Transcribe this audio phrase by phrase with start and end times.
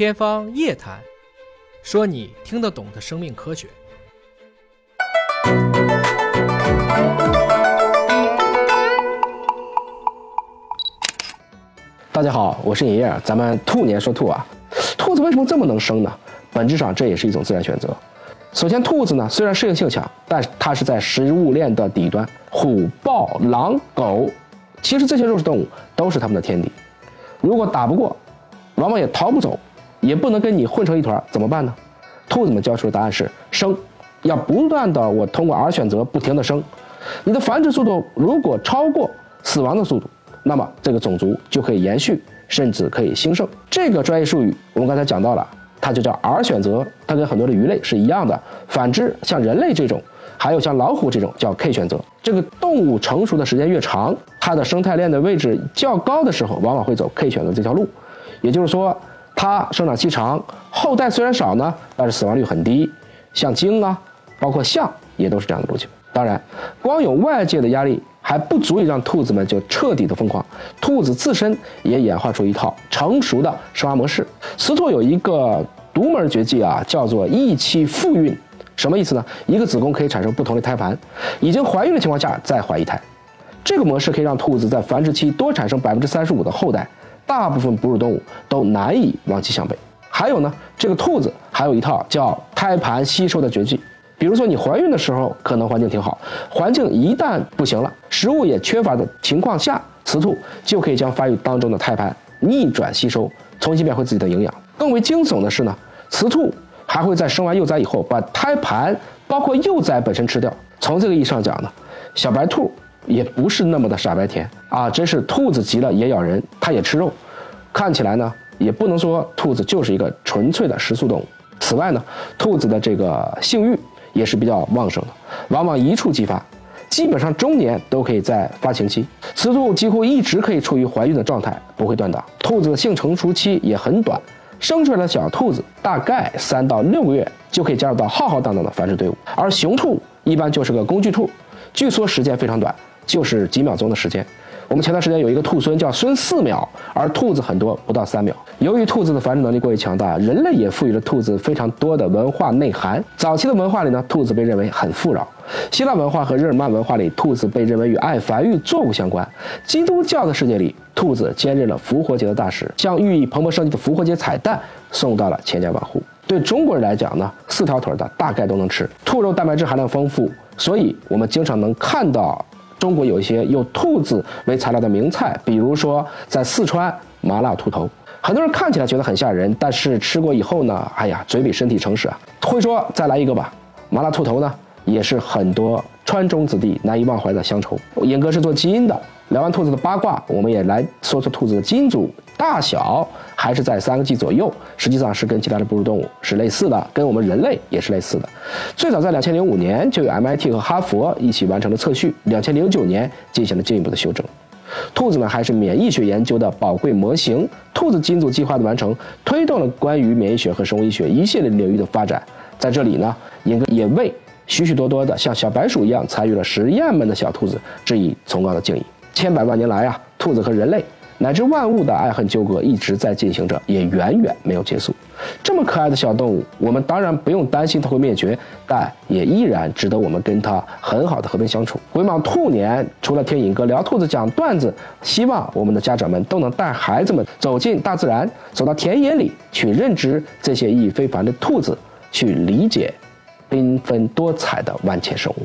[0.00, 0.98] 天方夜谭，
[1.82, 3.68] 说你听得懂的生命科学。
[12.10, 14.46] 大家好，我是尹烨，咱们兔年说兔啊，
[14.96, 16.10] 兔子为什么这么能生呢？
[16.50, 17.94] 本质上这也是一种自然选择。
[18.54, 24.30] 首先，兔子呢虽然适应性强，但它是在食物链的底端，虎、豹、狼、狗，
[24.80, 26.72] 其实这些肉食动物都是它们的天敌。
[27.42, 28.16] 如果打不过，
[28.76, 29.60] 往往也逃不走，
[30.00, 31.74] 也不能跟你混成一团，怎么办呢？
[32.28, 33.76] 兔子们交出的答案是生，
[34.22, 36.62] 要不断的我通过 R 选择不停的生，
[37.24, 39.10] 你的繁殖速度如果超过
[39.42, 40.08] 死亡的速度，
[40.42, 43.48] 那么这个种族就可以延续，甚至可以兴盛。
[43.68, 45.46] 这个专业术语我们刚才讲到了。
[45.82, 48.38] 它就叫 R 选择，它跟很多的鱼类是一样的。
[48.68, 49.98] 反之，像人类这种，
[50.36, 51.98] 还有像老虎这种叫 K 选择。
[52.22, 57.88] 这个动物成熟的时间越长，它的生态链的位置较高的时候，往往会走 K 选择这条路。
[58.42, 58.94] 也就是说，
[59.40, 60.38] 它生长期长，
[60.70, 62.86] 后代虽然少呢，但是死亡率很低。
[63.32, 63.98] 像鲸啊，
[64.38, 65.88] 包括象也都是这样的路径。
[66.12, 66.38] 当然，
[66.82, 68.02] 光有外界的压力。
[68.22, 70.44] 还不足以让兔子们就彻底的疯狂，
[70.78, 74.24] 兔子自身也演化出一套成熟的生娃模式。
[74.58, 78.36] 雌兔有一个独门绝技啊，叫做一期复孕，
[78.76, 79.24] 什么意思呢？
[79.46, 80.96] 一个子宫可以产生不同的胎盘，
[81.40, 83.00] 已经怀孕的情况下再怀一胎，
[83.64, 86.86] 这个模式可以让兔子在繁殖期多产生百分之三十五的后代，
[87.30, 89.78] 大部分哺乳动物都难以望其项背。
[90.08, 93.78] 还有呢，这个兔子还有一套叫胎盘吸收的绝技。
[94.18, 104.52] 比如说，你怀孕的时候可能环境挺好，环境一旦不行了，食物也缺乏的情况下，雌兔就可以将发育当中的胎盘逆转吸收，重新变回自己的营养。
[104.76, 105.72] 更为惊悚的是呢，
[106.08, 106.52] 雌兔
[106.84, 108.94] 还会在生完幼崽以后，把胎盘
[109.28, 110.52] 包括幼崽本身吃掉。
[110.80, 111.70] 从这个意义上讲呢，
[112.16, 112.72] 小白兔
[113.06, 117.12] 也不是那么的傻白甜啊，真是兔子急了也咬人，它也吃肉。
[117.72, 121.26] 看起来呢，也不能说兔子就是一个纯粹的食素动物。
[121.60, 122.02] 此外呢，
[122.38, 123.78] 兔子的这个性欲。
[124.12, 125.08] 也是比较旺盛的，
[125.50, 126.44] 往往一触即发，
[126.88, 129.06] 基本上中年都可以在发情期。
[129.36, 132.22] 雌兔几乎一直可以处于怀孕的状态，不会断档。
[132.40, 134.20] 兔子的性成熟期也很短，
[134.58, 139.16] 生出来的小兔子大概三到六个月就可以加入到浩浩荡荡的繁殖队伍。
[139.36, 141.30] 而雄兔一般就是个工具兔，
[141.72, 142.74] 据说时间非常短，
[143.06, 144.24] 就是几秒钟的时间。
[144.68, 148.32] 我们前段时间有一个兔孙叫孙四秒，而兔子很多不到三秒。
[148.60, 153.02] 由于兔子的繁殖能力过于强大，人类也赋予了兔子非常多的文化内涵。
[153.16, 155.26] 早期的文化里呢，兔子被认为很富饶。
[155.72, 159.28] 希腊文化和日耳曼文化里，兔子被认为与爱繁育作物相关。
[159.66, 164.60] 基督教的世界里，兔子兼任了复活节的大使，将寓意蓬勃生机的复活节彩蛋
[164.92, 166.00] 送到了千家万户。
[166.28, 168.88] 对中国人来讲呢，四条腿的大概都能吃。
[169.04, 172.46] 兔肉蛋白质含量丰富，所以我们经常能看到。
[172.80, 177.88] 中国有一些用兔子为材料的名菜，比如说在四川麻辣兔头，
[178.22, 182.18] 很多人看起来觉得很吓人，但是吃过以后呢，哎呀，嘴比身体诚实啊。
[182.40, 183.52] 会说再来一个吧，
[183.90, 184.52] 麻辣兔头呢，
[184.86, 187.78] 也是很多川中子弟难以忘怀的乡愁。
[188.02, 188.98] 严哥是做基因的。
[189.30, 198.28] 聊完兔子的八卦，我们也来说说兔子的基因组大小，还是在三个 G 左右，实际上是跟其他的哺乳动物是类似的，跟我们人类也是类似的。
[198.74, 204.26] 最早在两千零五年就有 MIT 和哈佛一起完成了测序，两千零九年进行了进一步的修正。
[204.92, 207.48] 兔子呢，还是免疫学研究的宝贵模型。
[207.72, 212.20] 兔子基因组计划的完成，推动了关于免疫学和生物医学一系列领域的发展。
[212.58, 214.12] 在这里呢，应该也为
[214.46, 218.84] 许许多多的像小白鼠一样参与了实验们的小兔子致以崇高的敬意。
[219.12, 220.84] 千百万年来啊，兔子和人类
[221.18, 224.94] 乃至万物的爱恨纠葛一直在进行着，也远远没有结束。
[225.42, 231.78] 这么可爱的小动物，我们当然不用担心它会灭绝，但也依然值得我们跟它很好的和平相处。
[231.92, 234.72] 回望兔年，除了听尹哥聊兔子讲段子，
[235.02, 241.76] 希望我们的家长们都能带孩子们走进大自然，走到田野里去认知这些意义非凡的兔子，
[242.10, 242.90] 去理解
[243.50, 245.42] 缤纷多彩的万千生物。